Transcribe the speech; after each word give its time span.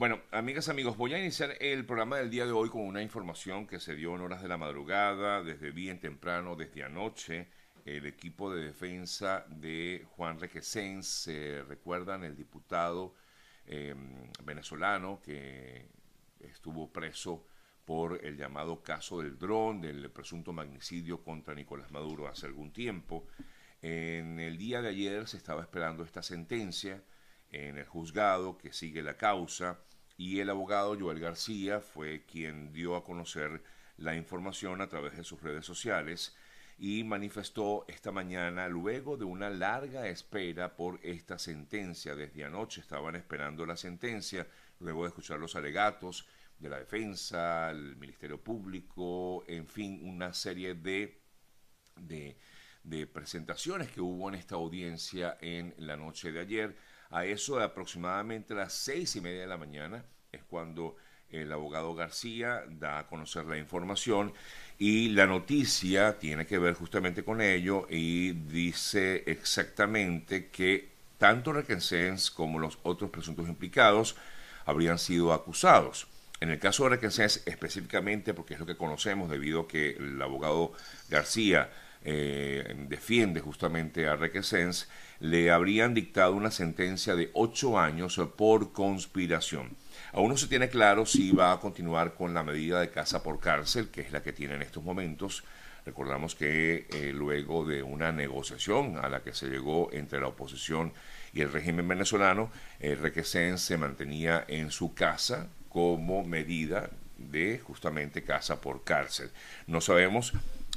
Bueno, 0.00 0.22
amigas, 0.30 0.70
amigos, 0.70 0.96
voy 0.96 1.12
a 1.12 1.18
iniciar 1.18 1.58
el 1.60 1.84
programa 1.84 2.16
del 2.16 2.30
día 2.30 2.46
de 2.46 2.52
hoy 2.52 2.70
con 2.70 2.80
una 2.80 3.02
información 3.02 3.66
que 3.66 3.78
se 3.78 3.94
dio 3.94 4.14
en 4.14 4.22
horas 4.22 4.40
de 4.40 4.48
la 4.48 4.56
madrugada, 4.56 5.42
desde 5.42 5.72
bien 5.72 6.00
temprano, 6.00 6.56
desde 6.56 6.82
anoche. 6.82 7.48
El 7.84 8.06
equipo 8.06 8.50
de 8.50 8.64
defensa 8.64 9.44
de 9.50 10.06
Juan 10.16 10.40
Requesens, 10.40 11.06
se 11.06 11.62
recuerdan 11.64 12.24
el 12.24 12.34
diputado 12.34 13.14
em, 13.66 14.32
venezolano 14.42 15.20
que 15.22 15.84
estuvo 16.38 16.90
preso 16.90 17.46
por 17.84 18.24
el 18.24 18.38
llamado 18.38 18.82
caso 18.82 19.20
del 19.20 19.38
dron, 19.38 19.82
del 19.82 20.10
presunto 20.10 20.54
magnicidio 20.54 21.22
contra 21.22 21.54
Nicolás 21.54 21.90
Maduro 21.90 22.26
hace 22.26 22.46
algún 22.46 22.72
tiempo. 22.72 23.26
En 23.82 24.40
el 24.40 24.56
día 24.56 24.80
de 24.80 24.88
ayer 24.88 25.28
se 25.28 25.36
estaba 25.36 25.60
esperando 25.60 26.04
esta 26.04 26.22
sentencia 26.22 27.02
en 27.50 27.76
el 27.76 27.84
juzgado 27.84 28.56
que 28.56 28.72
sigue 28.72 29.02
la 29.02 29.18
causa 29.18 29.78
y 30.20 30.40
el 30.40 30.50
abogado 30.50 30.98
Joel 31.00 31.18
García 31.18 31.80
fue 31.80 32.26
quien 32.26 32.74
dio 32.74 32.94
a 32.94 33.02
conocer 33.02 33.62
la 33.96 34.14
información 34.14 34.82
a 34.82 34.86
través 34.86 35.16
de 35.16 35.24
sus 35.24 35.40
redes 35.40 35.64
sociales 35.64 36.36
y 36.76 37.04
manifestó 37.04 37.86
esta 37.88 38.12
mañana, 38.12 38.68
luego 38.68 39.16
de 39.16 39.24
una 39.24 39.48
larga 39.48 40.08
espera 40.08 40.76
por 40.76 41.00
esta 41.02 41.38
sentencia, 41.38 42.14
desde 42.14 42.44
anoche 42.44 42.82
estaban 42.82 43.16
esperando 43.16 43.64
la 43.64 43.78
sentencia, 43.78 44.46
luego 44.78 45.04
de 45.04 45.08
escuchar 45.08 45.38
los 45.38 45.56
alegatos 45.56 46.28
de 46.58 46.68
la 46.68 46.80
defensa, 46.80 47.70
el 47.70 47.96
Ministerio 47.96 48.44
Público, 48.44 49.42
en 49.48 49.66
fin, 49.66 50.06
una 50.06 50.34
serie 50.34 50.74
de, 50.74 51.18
de, 51.96 53.06
presentaciones 53.06 53.90
que 53.90 54.02
hubo 54.02 54.28
en 54.28 54.34
esta 54.34 54.56
audiencia 54.56 55.38
en 55.40 55.74
la 55.78 55.96
noche 55.96 56.30
de 56.30 56.40
ayer 56.40 56.76
a 57.10 57.24
eso 57.24 57.58
de 57.58 57.64
aproximadamente 57.64 58.54
las 58.54 58.72
seis 58.72 59.16
y 59.16 59.20
media 59.20 59.40
de 59.42 59.46
la 59.46 59.56
mañana 59.56 60.04
es 60.32 60.42
cuando 60.44 60.96
el 61.30 61.52
abogado 61.52 61.94
García 61.94 62.64
da 62.68 62.98
a 62.98 63.06
conocer 63.06 63.44
la 63.46 63.58
información 63.58 64.32
y 64.78 65.10
la 65.10 65.26
noticia 65.26 66.18
tiene 66.18 66.46
que 66.46 66.58
ver 66.58 66.74
justamente 66.74 67.22
con 67.22 67.40
ello 67.40 67.86
y 67.88 68.32
dice 68.32 69.22
exactamente 69.26 70.48
que 70.48 70.90
tanto 71.18 71.52
Requesens 71.52 72.30
como 72.30 72.58
los 72.58 72.78
otros 72.82 73.10
presuntos 73.10 73.48
implicados 73.48 74.16
habrían 74.64 74.98
sido 74.98 75.32
acusados. 75.32 76.08
En 76.40 76.48
el 76.48 76.58
caso 76.58 76.84
de 76.84 76.90
Requesens 76.90 77.42
específicamente, 77.46 78.32
porque 78.32 78.54
es 78.54 78.60
lo 78.60 78.66
que 78.66 78.76
conocemos 78.76 79.28
debido 79.28 79.60
a 79.60 79.68
que 79.68 79.90
el 79.90 80.20
abogado 80.22 80.72
García 81.10 81.70
eh, 82.02 82.74
defiende 82.88 83.40
justamente 83.40 84.08
a 84.08 84.16
Requesens, 84.16 84.88
le 85.20 85.50
habrían 85.50 85.92
dictado 85.92 86.32
una 86.32 86.50
sentencia 86.50 87.14
de 87.14 87.30
ocho 87.34 87.78
años 87.78 88.20
por 88.36 88.72
conspiración. 88.72 89.76
Aún 90.12 90.30
no 90.30 90.36
se 90.36 90.48
tiene 90.48 90.68
claro 90.68 91.06
si 91.06 91.30
va 91.30 91.52
a 91.52 91.60
continuar 91.60 92.14
con 92.14 92.34
la 92.34 92.42
medida 92.42 92.80
de 92.80 92.90
casa 92.90 93.22
por 93.22 93.38
cárcel, 93.38 93.90
que 93.90 94.00
es 94.00 94.12
la 94.12 94.22
que 94.22 94.32
tiene 94.32 94.54
en 94.54 94.62
estos 94.62 94.82
momentos. 94.82 95.44
Recordamos 95.84 96.34
que 96.34 96.86
eh, 96.90 97.12
luego 97.14 97.64
de 97.64 97.82
una 97.82 98.12
negociación 98.12 98.98
a 98.98 99.08
la 99.08 99.22
que 99.22 99.34
se 99.34 99.48
llegó 99.48 99.90
entre 99.92 100.20
la 100.20 100.28
oposición 100.28 100.92
y 101.32 101.42
el 101.42 101.52
régimen 101.52 101.86
venezolano, 101.86 102.50
eh, 102.80 102.94
Requesens 102.94 103.60
se 103.60 103.76
mantenía 103.76 104.44
en 104.48 104.70
su 104.70 104.94
casa 104.94 105.48
como 105.68 106.24
medida 106.24 106.90
de 107.16 107.58
justamente 107.58 108.24
casa 108.24 108.60
por 108.60 108.84
cárcel. 108.84 109.30
No 109.66 109.80
sabemos 109.80 110.32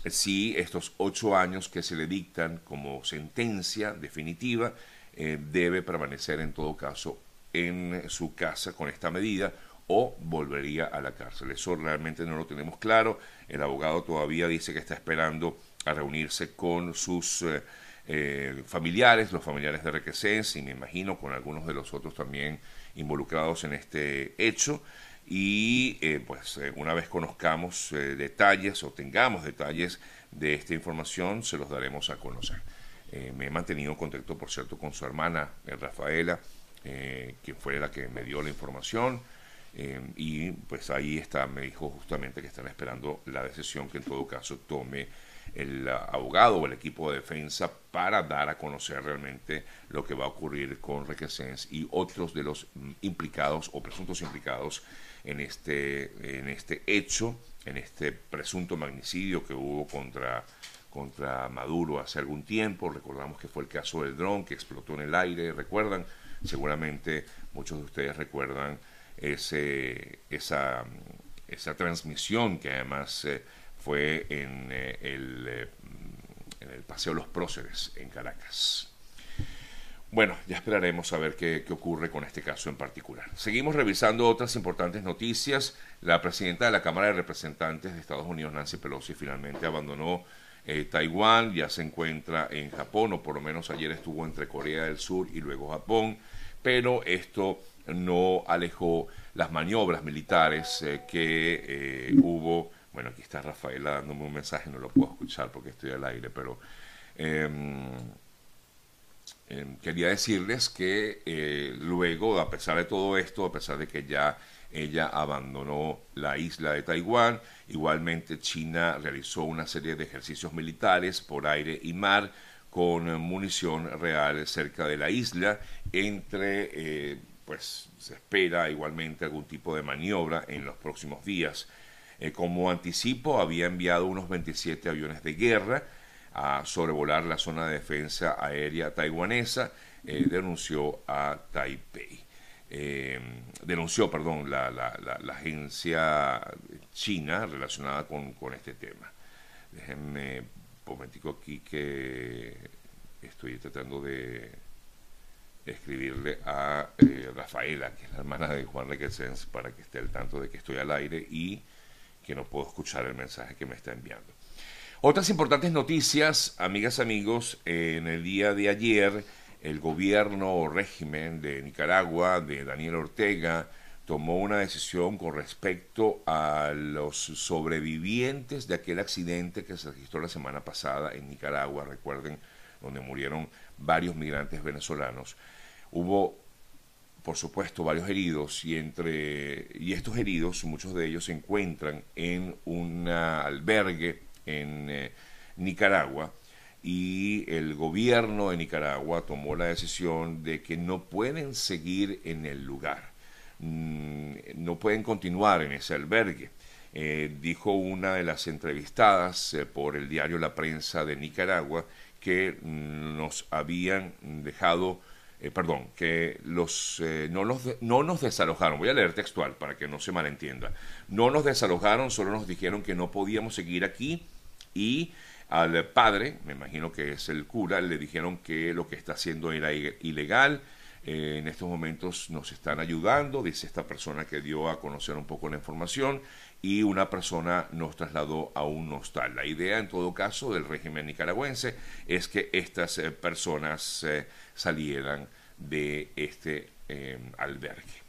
si 0.06 0.56
estos 0.58 0.94
ocho 0.98 1.36
años 1.36 1.70
que 1.70 1.84
se 1.84 1.96
le 1.96 2.08
dictan 2.08 2.60
como 2.64 3.04
sentencia 3.04 3.94
definitiva 3.94 4.74
eh, 5.14 5.38
debe 5.40 5.82
permanecer 5.82 6.40
en 6.40 6.54
todo 6.54 6.76
caso 6.76 7.20
en 7.54 8.10
su 8.10 8.34
casa 8.34 8.74
con 8.74 8.90
esta 8.90 9.12
medida 9.12 9.54
o 9.88 10.16
volvería 10.20 10.86
a 10.86 11.02
la 11.02 11.14
cárcel. 11.14 11.52
Eso 11.52 11.76
realmente 11.76 12.26
no 12.26 12.36
lo 12.36 12.46
tenemos 12.46 12.78
claro. 12.78 13.20
El 13.48 13.62
abogado 13.62 14.04
todavía 14.04 14.48
dice 14.48 14.74
que 14.74 14.80
está 14.80 14.94
esperando 14.94 15.60
a 15.86 15.94
reunirse 15.94 16.56
con 16.56 16.94
sus 16.94 17.44
eh, 17.44 17.62
eh, 18.08 18.64
familiares, 18.66 19.32
los 19.32 19.44
familiares 19.44 19.84
de 19.84 19.92
Requesens 19.92 20.56
y 20.56 20.62
me 20.62 20.72
imagino 20.72 21.18
con 21.20 21.34
algunos 21.34 21.66
de 21.66 21.74
los 21.74 21.94
otros 21.94 22.14
también 22.14 22.60
involucrados 22.96 23.64
en 23.64 23.74
este 23.74 24.36
hecho 24.38 24.82
y 25.26 25.98
eh, 26.02 26.24
pues 26.26 26.58
eh, 26.58 26.74
una 26.76 26.94
vez 26.94 27.08
conozcamos 27.08 27.92
eh, 27.94 28.16
detalles 28.16 28.84
o 28.84 28.92
tengamos 28.92 29.44
detalles 29.44 30.00
de 30.32 30.54
esta 30.54 30.74
información, 30.74 31.44
se 31.44 31.58
los 31.58 31.70
daremos 31.70 32.10
a 32.10 32.18
conocer. 32.18 32.62
me 33.36 33.46
he 33.46 33.50
mantenido 33.52 33.92
en 33.92 33.98
contacto, 33.98 34.38
por 34.38 34.50
cierto, 34.50 34.78
con 34.78 34.92
su 34.92 35.06
hermana 35.06 35.52
Rafaela, 35.66 36.40
quien 36.82 37.58
fue 37.60 37.80
la 37.80 37.92
que 37.92 38.08
me 38.08 38.24
dio 38.24 38.42
la 38.42 38.50
información. 38.50 39.22
y 40.16 40.52
pues 40.52 40.90
ahí 40.90 41.20
está, 41.20 41.46
me 41.46 41.62
dijo 41.62 41.92
justamente 41.92 42.42
que 42.42 42.48
están 42.48 42.68
esperando 42.68 43.22
la 43.28 43.44
decisión 43.44 43.88
que 43.90 44.00
en 44.00 44.04
todo 44.04 44.26
caso 44.26 44.58
tome 44.68 45.08
el 45.54 45.88
abogado 45.88 46.58
o 46.58 46.66
el 46.66 46.74
equipo 46.74 47.12
de 47.12 47.20
defensa 47.20 47.72
para 47.92 48.24
dar 48.24 48.50
a 48.50 48.58
conocer 48.58 49.04
realmente 49.04 49.64
lo 49.90 50.04
que 50.04 50.14
va 50.14 50.26
a 50.26 50.30
ocurrir 50.30 50.80
con 50.80 51.06
Requesens 51.06 51.72
y 51.72 51.88
otros 51.92 52.34
de 52.34 52.44
los 52.44 52.68
mm, 52.74 52.92
implicados 53.02 53.70
o 53.74 53.84
presuntos 53.84 54.22
implicados 54.22 54.84
en 55.24 55.40
este, 55.40 56.40
en 56.40 56.50
este 56.50 56.84
hecho, 56.88 57.40
en 57.66 57.78
este 57.78 58.12
presunto 58.12 58.76
magnicidio 58.78 59.46
que 59.46 59.54
hubo 59.54 59.88
contra, 59.88 60.44
contra 60.90 61.50
Maduro 61.50 62.00
hace 62.00 62.20
algún 62.20 62.44
tiempo. 62.44 62.90
Recordamos 62.90 63.40
que 63.40 63.48
fue 63.48 63.64
el 63.64 63.70
caso 63.70 64.04
del 64.04 64.18
dron 64.18 64.44
que 64.44 64.54
explotó 64.54 64.96
en 64.96 65.02
el 65.02 65.16
aire, 65.16 65.52
¿recuerdan? 65.54 66.06
Seguramente 66.44 67.26
muchos 67.54 67.78
de 67.78 67.86
ustedes 67.86 68.18
recuerdan 68.18 68.80
ese, 69.18 70.20
esa, 70.30 70.84
esa 71.48 71.76
transmisión 71.76 72.60
que 72.60 72.72
además 72.72 73.24
eh, 73.26 73.44
fue 73.84 74.26
en, 74.30 74.70
eh, 74.72 74.98
el, 75.02 75.46
eh, 75.48 75.68
en 76.62 76.84
Paseo 76.84 77.14
Los 77.14 77.28
Próceres 77.28 77.92
en 77.98 78.10
Caracas. 78.10 78.90
Bueno, 80.10 80.38
ya 80.48 80.58
esperaremos 80.58 81.12
a 81.12 81.18
ver 81.18 81.36
qué, 81.36 81.66
ocurre 81.72 82.10
con 82.10 82.24
este 82.24 82.44
caso 82.44 82.70
en 82.70 82.76
particular. 82.76 83.26
Seguimos 83.36 83.76
revisando 83.76 84.30
otras 84.30 84.56
importantes 84.56 85.04
noticias. 85.04 85.76
La 86.02 86.22
presidenta 86.22 86.66
de 86.66 86.72
la 86.72 86.84
Cámara 86.84 87.08
de 87.08 87.14
Representantes 87.14 87.94
de 87.94 88.00
Estados 88.00 88.28
Unidos, 88.28 88.54
Nancy 88.54 88.78
Pelosi, 88.78 89.16
finalmente 89.16 89.66
abandonó 89.66 90.24
eh, 90.66 90.86
Taiwán, 90.86 91.54
ya 91.54 91.68
se 91.68 91.82
encuentra 91.82 92.48
en 92.52 92.70
Japón, 92.70 93.12
o 93.14 93.24
por 93.24 93.36
lo 93.36 93.42
menos 93.42 93.70
ayer 93.70 93.92
estuvo 93.92 94.24
entre 94.24 94.48
Corea 94.48 94.84
del 94.84 95.00
Sur 95.00 95.28
y 95.34 95.42
luego 95.42 95.72
Japón, 95.72 96.20
pero 96.62 97.04
esto 97.04 97.60
no 97.88 98.44
alejó 98.48 99.08
las 99.34 99.52
maniobras 99.52 100.04
militares 100.04 100.84
eh, 100.84 101.02
que 101.10 102.14
hubo. 102.22 102.72
Bueno, 102.94 103.10
aquí 103.10 103.22
está 103.22 103.42
Rafaela 103.42 103.92
dándome 103.92 104.26
un 104.26 104.34
mensaje, 104.34 104.70
no 104.70 104.80
lo 104.80 104.90
puedo 104.90 105.14
escuchar 105.14 105.52
porque 105.52 105.70
estoy 105.72 105.92
al 105.92 106.04
aire, 106.06 106.30
pero... 106.30 106.60
Em, 107.16 107.92
Em, 109.50 109.76
quería 109.78 110.08
decirles 110.10 110.70
que 110.70 111.22
eh, 111.26 111.74
luego, 111.80 112.40
a 112.40 112.50
pesar 112.50 112.78
de 112.78 112.86
todo 112.86 113.18
esto, 113.18 113.46
a 113.46 113.52
pesar 113.52 113.78
de 113.78 113.88
que 113.88 114.06
ya 114.06 114.38
ella 114.72 115.08
abandonó 115.08 116.00
la 116.16 116.38
isla 116.38 116.72
de 116.74 116.82
Taiwán, 116.84 117.40
igualmente 117.68 118.40
China 118.40 118.98
realizó 118.98 119.44
una 119.44 119.68
serie 119.68 119.96
de 119.96 120.06
ejercicios 120.06 120.54
militares 120.54 121.22
por 121.22 121.46
aire 121.48 121.80
y 121.84 121.94
mar 121.94 122.32
con 122.70 123.22
munición 123.22 124.00
real 124.00 124.48
cerca 124.48 124.88
de 124.88 124.98
la 124.98 125.10
isla, 125.12 125.60
entre, 125.92 126.70
eh, 126.74 127.18
pues 127.46 127.90
se 128.00 128.16
espera 128.16 128.70
igualmente 128.72 129.26
algún 129.26 129.46
tipo 129.46 129.76
de 129.76 129.84
maniobra 129.84 130.44
en 130.48 130.66
los 130.66 130.76
próximos 130.78 131.24
días. 131.24 131.68
Eh, 132.24 132.32
como 132.32 132.72
anticipo, 132.72 133.42
había 133.42 133.66
enviado 133.66 134.06
unos 134.06 134.30
27 134.30 134.88
aviones 134.88 135.24
de 135.24 135.34
guerra, 135.34 135.84
a 136.34 136.64
sobrevolar 136.64 137.26
la 137.26 137.38
zona 137.38 137.68
de 137.68 137.74
defensa 137.74 138.38
aérea 138.40 138.96
taiwanesa, 138.96 139.74
eh, 140.08 140.24
denunció 140.30 141.02
a 141.06 141.38
Taipei. 141.52 142.24
Eh, 142.70 143.20
denunció, 143.62 144.10
perdón, 144.10 144.50
la, 144.50 144.68
agencia 145.34 146.40
china 146.94 147.46
relacionada 147.46 148.08
con, 148.08 148.32
con 148.36 148.54
este 148.54 148.76
tema. 148.76 149.12
Déjenme 149.74 150.40
un 150.40 150.48
momentico 150.86 151.40
aquí 151.42 151.60
que 151.60 152.56
estoy 153.22 153.58
tratando 153.58 154.02
de 154.02 154.50
escribirle 155.66 156.40
a 156.46 156.88
Rafaela, 157.36 157.94
que 157.98 158.06
es 158.06 158.12
la 158.14 158.20
hermana 158.20 158.48
de 158.48 158.64
Juan 158.64 158.88
Requesens, 158.88 159.46
para 159.46 159.74
que 159.76 159.82
esté 159.82 160.00
al 160.00 160.10
tanto 160.10 160.40
de 160.40 160.50
que 160.50 160.56
estoy 160.56 160.78
al 160.78 160.90
aire 160.90 161.18
y 161.30 161.62
que 162.24 162.36
no 162.36 162.46
puedo 162.46 162.68
escuchar 162.68 163.06
el 163.06 163.14
mensaje 163.14 163.56
que 163.56 163.66
me 163.66 163.76
está 163.76 163.92
enviando. 163.92 164.34
Otras 165.02 165.30
importantes 165.30 165.72
noticias, 165.72 166.56
amigas, 166.58 167.00
amigos, 167.00 167.60
en 167.66 168.08
el 168.08 168.24
día 168.24 168.54
de 168.54 168.70
ayer 168.70 169.26
el 169.62 169.80
gobierno 169.80 170.56
o 170.56 170.70
régimen 170.70 171.42
de 171.42 171.62
Nicaragua, 171.62 172.42
de 172.42 172.66
Daniel 172.66 172.96
Ortega, 172.96 173.70
tomó 174.06 174.38
una 174.38 174.58
decisión 174.58 175.18
con 175.18 175.36
respecto 175.36 176.22
a 176.26 176.74
los 176.76 177.18
sobrevivientes 177.18 178.68
de 178.68 178.76
aquel 178.76 179.00
accidente 179.00 179.64
que 179.64 179.78
se 179.78 179.92
registró 179.92 180.20
la 180.20 180.28
semana 180.28 180.66
pasada 180.66 181.14
en 181.14 181.30
Nicaragua, 181.30 181.86
recuerden, 181.86 182.40
donde 182.82 183.00
murieron 183.00 183.50
varios 183.78 184.16
migrantes 184.16 184.62
venezolanos. 184.62 185.38
Hubo 185.92 186.43
por 187.24 187.38
supuesto, 187.38 187.84
varios 187.84 188.10
heridos 188.10 188.66
y 188.66 188.78
entre 188.78 189.68
y 189.76 189.94
estos 189.94 190.18
heridos, 190.18 190.64
muchos 190.66 190.94
de 190.94 191.08
ellos 191.08 191.26
se 191.26 191.32
encuentran 191.32 192.04
en 192.16 192.56
un 192.66 193.08
albergue 193.08 194.24
en 194.46 194.90
eh, 194.90 195.12
Nicaragua 195.56 196.34
y 196.84 197.50
el 197.50 197.76
gobierno 197.76 198.50
de 198.50 198.58
Nicaragua 198.58 199.26
tomó 199.26 199.56
la 199.56 199.66
decisión 199.66 200.44
de 200.44 200.62
que 200.62 200.76
no 200.76 201.06
pueden 201.06 201.56
seguir 201.56 202.22
en 202.26 202.46
el 202.46 202.66
lugar, 202.66 203.12
mm, 203.60 204.34
no 204.56 204.78
pueden 204.78 205.02
continuar 205.02 205.62
en 205.64 205.72
ese 205.72 205.96
albergue. 205.96 206.50
Eh, 206.96 207.36
dijo 207.42 207.72
una 207.72 208.14
de 208.16 208.24
las 208.24 208.46
entrevistadas 208.48 209.54
eh, 209.56 209.66
por 209.66 209.96
el 209.96 210.10
diario 210.10 210.38
La 210.38 210.54
Prensa 210.54 211.06
de 211.06 211.16
Nicaragua 211.16 211.86
que 212.20 212.58
mm, 212.62 213.18
nos 213.18 213.48
habían 213.50 214.14
dejado 214.22 215.02
eh, 215.44 215.52
perdón, 215.52 215.90
que 215.94 216.40
los, 216.46 217.02
eh, 217.04 217.28
no, 217.30 217.44
no 217.82 218.04
nos 218.04 218.22
desalojaron, 218.22 218.80
voy 218.80 218.88
a 218.88 218.94
leer 218.94 219.12
textual 219.12 219.56
para 219.56 219.76
que 219.76 219.90
no 219.90 220.00
se 220.00 220.14
malentienda, 220.14 220.72
no 221.10 221.32
nos 221.32 221.44
desalojaron, 221.44 222.12
solo 222.12 222.32
nos 222.32 222.48
dijeron 222.48 222.82
que 222.82 222.96
no 222.96 223.12
podíamos 223.12 223.54
seguir 223.54 223.84
aquí 223.84 224.24
y 224.74 225.12
al 225.50 225.86
padre, 225.90 226.38
me 226.46 226.54
imagino 226.54 226.94
que 226.94 227.12
es 227.12 227.28
el 227.28 227.46
cura, 227.46 227.82
le 227.82 227.98
dijeron 227.98 228.38
que 228.38 228.74
lo 228.74 228.88
que 228.88 228.96
está 228.96 229.14
haciendo 229.14 229.52
era 229.52 229.74
ilegal, 229.74 230.62
eh, 231.06 231.40
en 231.40 231.50
estos 231.50 231.68
momentos 231.68 232.30
nos 232.30 232.54
están 232.54 232.80
ayudando, 232.80 233.44
dice 233.44 233.68
esta 233.68 233.86
persona 233.86 234.24
que 234.24 234.40
dio 234.40 234.70
a 234.70 234.80
conocer 234.80 235.18
un 235.18 235.26
poco 235.26 235.50
la 235.50 235.58
información, 235.58 236.22
y 236.64 236.82
una 236.82 237.10
persona 237.10 237.68
nos 237.74 237.98
trasladó 237.98 238.54
a 238.56 238.64
un 238.64 238.92
hostal. 238.94 239.36
La 239.36 239.46
idea, 239.46 239.80
en 239.80 239.90
todo 239.90 240.14
caso, 240.14 240.54
del 240.54 240.66
régimen 240.66 241.06
nicaragüense 241.06 241.76
es 242.08 242.30
que 242.30 242.50
estas 242.54 242.98
eh, 242.98 243.12
personas 243.12 244.04
eh, 244.06 244.26
salieran 244.56 245.28
de 245.58 246.12
este 246.16 246.70
albergue. 247.38 248.04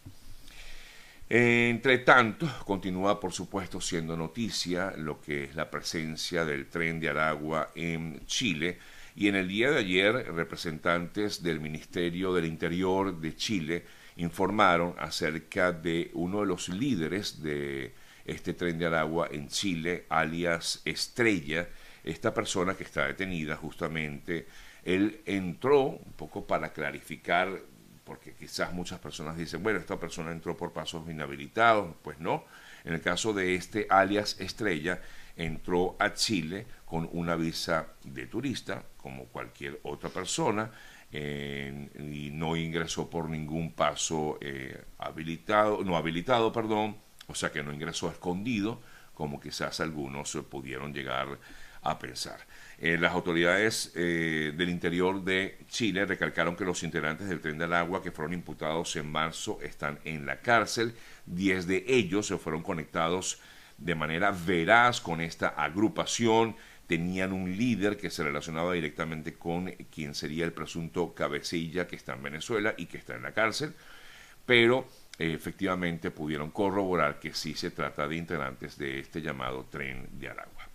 Entre 1.28 1.98
tanto, 1.98 2.46
continúa 2.66 3.18
por 3.18 3.32
supuesto 3.32 3.80
siendo 3.80 4.14
noticia 4.14 4.92
lo 4.96 5.22
que 5.22 5.44
es 5.44 5.56
la 5.56 5.70
presencia 5.70 6.44
del 6.44 6.66
tren 6.66 7.00
de 7.00 7.08
Aragua 7.08 7.70
en 7.74 8.26
Chile, 8.26 8.78
y 9.16 9.28
en 9.28 9.36
el 9.36 9.48
día 9.48 9.70
de 9.70 9.78
ayer, 9.78 10.32
representantes 10.34 11.42
del 11.42 11.60
Ministerio 11.60 12.34
del 12.34 12.44
Interior 12.44 13.18
de 13.20 13.34
Chile 13.34 13.84
informaron 14.16 14.94
acerca 14.98 15.72
de 15.72 16.10
uno 16.14 16.40
de 16.40 16.46
los 16.46 16.68
líderes 16.68 17.42
de 17.42 17.94
este 18.24 18.54
tren 18.54 18.78
de 18.78 18.86
Aragua 18.86 19.28
en 19.30 19.48
Chile, 19.48 20.06
alias 20.08 20.80
Estrella, 20.84 21.68
esta 22.02 22.32
persona 22.32 22.74
que 22.74 22.84
está 22.84 23.06
detenida 23.06 23.56
justamente, 23.56 24.46
él 24.84 25.20
entró 25.24 25.82
un 25.82 26.12
poco 26.12 26.46
para 26.46 26.72
clarificar, 26.72 27.60
porque 28.04 28.34
quizás 28.34 28.72
muchas 28.72 28.98
personas 28.98 29.36
dicen, 29.36 29.62
bueno, 29.62 29.78
esta 29.78 29.98
persona 29.98 30.30
entró 30.30 30.56
por 30.56 30.72
pasos 30.72 31.08
inhabilitados, 31.08 31.94
pues 32.02 32.18
no, 32.18 32.44
en 32.84 32.92
el 32.92 33.00
caso 33.00 33.32
de 33.32 33.54
este 33.54 33.86
alias 33.88 34.38
Estrella, 34.40 35.00
entró 35.36 35.96
a 35.98 36.12
Chile 36.12 36.66
con 36.84 37.08
una 37.12 37.34
visa 37.34 37.88
de 38.04 38.26
turista, 38.26 38.84
como 38.98 39.24
cualquier 39.26 39.80
otra 39.82 40.10
persona, 40.10 40.70
y 41.12 42.30
no 42.32 42.56
ingresó 42.56 43.08
por 43.08 43.28
ningún 43.28 43.72
paso 43.72 44.36
eh, 44.40 44.82
habilitado, 44.98 45.84
no 45.84 45.96
habilitado, 45.96 46.52
perdón, 46.52 46.96
o 47.26 47.34
sea 47.34 47.50
que 47.50 47.62
no 47.62 47.72
ingresó 47.72 48.10
escondido, 48.10 48.80
como 49.14 49.40
quizás 49.40 49.80
algunos 49.80 50.36
pudieron 50.50 50.92
llegar 50.92 51.38
a 51.82 51.98
pensar. 51.98 52.38
Eh, 52.78 52.96
las 52.98 53.12
autoridades 53.12 53.92
eh, 53.94 54.52
del 54.56 54.68
interior 54.68 55.22
de 55.22 55.58
Chile 55.68 56.04
recalcaron 56.06 56.56
que 56.56 56.64
los 56.64 56.82
integrantes 56.82 57.28
del 57.28 57.40
tren 57.40 57.58
del 57.58 57.72
agua 57.72 58.02
que 58.02 58.10
fueron 58.10 58.34
imputados 58.34 58.96
en 58.96 59.10
marzo 59.10 59.58
están 59.62 60.00
en 60.04 60.26
la 60.26 60.40
cárcel. 60.40 60.94
Diez 61.26 61.66
de 61.66 61.84
ellos 61.86 62.26
se 62.26 62.38
fueron 62.38 62.62
conectados 62.62 63.40
de 63.78 63.94
manera 63.94 64.32
veraz 64.32 65.00
con 65.00 65.20
esta 65.20 65.48
agrupación, 65.48 66.56
tenían 66.86 67.32
un 67.32 67.56
líder 67.56 67.96
que 67.96 68.10
se 68.10 68.22
relacionaba 68.22 68.72
directamente 68.72 69.34
con 69.34 69.70
quien 69.90 70.14
sería 70.14 70.44
el 70.44 70.52
presunto 70.52 71.14
cabecilla 71.14 71.86
que 71.86 71.96
está 71.96 72.14
en 72.14 72.22
Venezuela 72.22 72.74
y 72.76 72.86
que 72.86 72.98
está 72.98 73.14
en 73.14 73.22
la 73.22 73.32
cárcel, 73.32 73.74
pero 74.46 74.86
efectivamente 75.18 76.10
pudieron 76.10 76.50
corroborar 76.50 77.20
que 77.20 77.34
sí 77.34 77.54
se 77.54 77.70
trata 77.70 78.08
de 78.08 78.16
integrantes 78.16 78.76
de 78.78 79.00
este 79.00 79.22
llamado 79.22 79.66
tren 79.70 80.08
de 80.12 80.28
Aragua. 80.28 80.68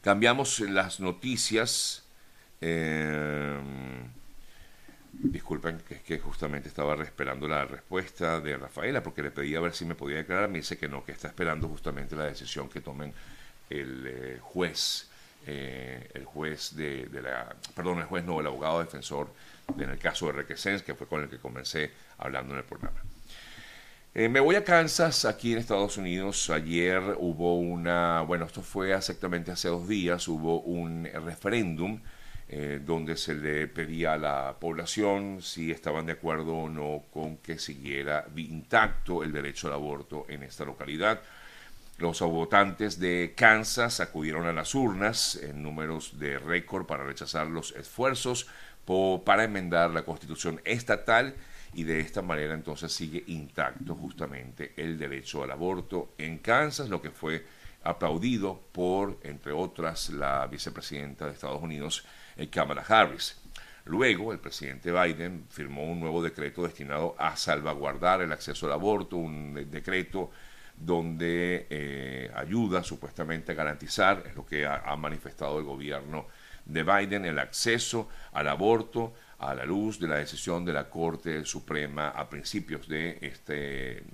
Cambiamos 0.00 0.60
las 0.60 0.98
noticias. 1.00 2.04
Eh, 2.60 3.60
Disculpen, 5.12 5.78
que 5.86 5.96
es 5.96 6.02
que 6.02 6.18
justamente 6.18 6.68
estaba 6.68 6.94
esperando 7.02 7.46
la 7.46 7.66
respuesta 7.66 8.40
de 8.40 8.56
Rafaela, 8.56 9.02
porque 9.02 9.22
le 9.22 9.30
pedí 9.30 9.54
a 9.54 9.60
ver 9.60 9.74
si 9.74 9.84
me 9.84 9.94
podía 9.94 10.16
declarar. 10.16 10.48
Me 10.48 10.58
dice 10.58 10.78
que 10.78 10.88
no, 10.88 11.04
que 11.04 11.12
está 11.12 11.28
esperando 11.28 11.68
justamente 11.68 12.16
la 12.16 12.24
decisión 12.24 12.68
que 12.68 12.80
tomen 12.80 13.12
el 13.68 14.06
eh, 14.06 14.38
juez, 14.40 15.10
eh, 15.46 16.10
el 16.14 16.24
juez 16.24 16.74
de, 16.76 17.08
la, 17.22 17.54
perdón, 17.74 17.98
el 17.98 18.04
juez 18.04 18.24
no, 18.24 18.40
el 18.40 18.46
abogado 18.46 18.80
defensor 18.80 19.32
en 19.78 19.90
el 19.90 19.98
caso 19.98 20.26
de 20.26 20.32
Requesens, 20.32 20.82
que 20.82 20.94
fue 20.94 21.06
con 21.06 21.22
el 21.22 21.28
que 21.28 21.38
comencé 21.38 21.90
hablando 22.18 22.52
en 22.54 22.58
el 22.58 22.64
programa. 22.64 23.00
Eh, 24.14 24.28
me 24.28 24.40
voy 24.40 24.56
a 24.56 24.64
Kansas, 24.64 25.24
aquí 25.24 25.52
en 25.52 25.58
Estados 25.58 25.96
Unidos. 25.96 26.50
Ayer 26.50 27.00
hubo 27.18 27.58
una, 27.58 28.20
bueno, 28.22 28.44
esto 28.44 28.60
fue 28.60 28.94
exactamente 28.94 29.50
hace 29.50 29.68
dos 29.68 29.88
días, 29.88 30.28
hubo 30.28 30.60
un 30.60 31.04
referéndum 31.04 31.98
eh, 32.54 32.80
donde 32.84 33.16
se 33.16 33.34
le 33.34 33.66
pedía 33.68 34.12
a 34.12 34.18
la 34.18 34.56
población 34.60 35.40
si 35.40 35.70
estaban 35.70 36.04
de 36.04 36.12
acuerdo 36.12 36.54
o 36.54 36.68
no 36.68 37.04
con 37.10 37.38
que 37.38 37.58
siguiera 37.58 38.26
intacto 38.36 39.22
el 39.22 39.32
derecho 39.32 39.68
al 39.68 39.72
aborto 39.72 40.26
en 40.28 40.42
esta 40.42 40.66
localidad. 40.66 41.22
Los 41.98 42.20
votantes 42.20 42.98
de 42.98 43.34
Kansas 43.36 44.00
acudieron 44.00 44.46
a 44.46 44.52
las 44.52 44.74
urnas 44.74 45.36
en 45.36 45.62
números 45.62 46.18
de 46.18 46.38
récord 46.38 46.86
para 46.86 47.04
rechazar 47.04 47.46
los 47.46 47.72
esfuerzos 47.72 48.48
para 49.24 49.44
enmendar 49.44 49.90
la 49.90 50.04
constitución 50.04 50.60
estatal 50.64 51.34
y 51.74 51.84
de 51.84 52.00
esta 52.00 52.20
manera 52.20 52.54
entonces 52.54 52.92
sigue 52.92 53.24
intacto 53.28 53.94
justamente 53.94 54.74
el 54.76 54.98
derecho 54.98 55.42
al 55.42 55.52
aborto 55.52 56.14
en 56.18 56.38
Kansas, 56.38 56.88
lo 56.88 57.00
que 57.00 57.10
fue 57.10 57.46
aplaudido 57.84 58.60
por, 58.72 59.18
entre 59.22 59.52
otras, 59.52 60.10
la 60.10 60.46
vicepresidenta 60.46 61.26
de 61.26 61.32
Estados 61.32 61.62
Unidos, 61.62 62.04
eh, 62.36 62.48
Kamala 62.48 62.84
Harris. 62.86 63.40
Luego, 63.84 64.32
el 64.32 64.38
presidente 64.38 64.92
Biden 64.92 65.46
firmó 65.48 65.84
un 65.84 65.98
nuevo 65.98 66.22
decreto 66.22 66.62
destinado 66.62 67.16
a 67.18 67.36
salvaguardar 67.36 68.20
el 68.20 68.30
acceso 68.30 68.66
al 68.66 68.72
aborto, 68.72 69.16
un 69.16 69.54
decreto 69.70 70.30
donde 70.76 71.66
eh, 71.70 72.30
ayuda 72.34 72.82
supuestamente 72.82 73.52
a 73.52 73.54
garantizar, 73.54 74.22
es 74.26 74.34
lo 74.34 74.44
que 74.44 74.66
ha, 74.66 74.96
manifestado 74.96 75.58
el 75.58 75.64
gobierno 75.64 76.26
de 76.64 76.82
Biden, 76.82 77.24
el 77.24 77.38
acceso 77.38 78.08
al 78.32 78.48
aborto 78.48 79.14
a 79.38 79.54
la 79.54 79.64
luz 79.64 79.98
de 79.98 80.08
la 80.08 80.16
decisión 80.16 80.64
de 80.64 80.72
la 80.72 80.88
Corte 80.88 81.44
Suprema 81.44 82.08
a 82.10 82.28
principios 82.28 82.88
de 82.88 83.18
este 83.20 84.04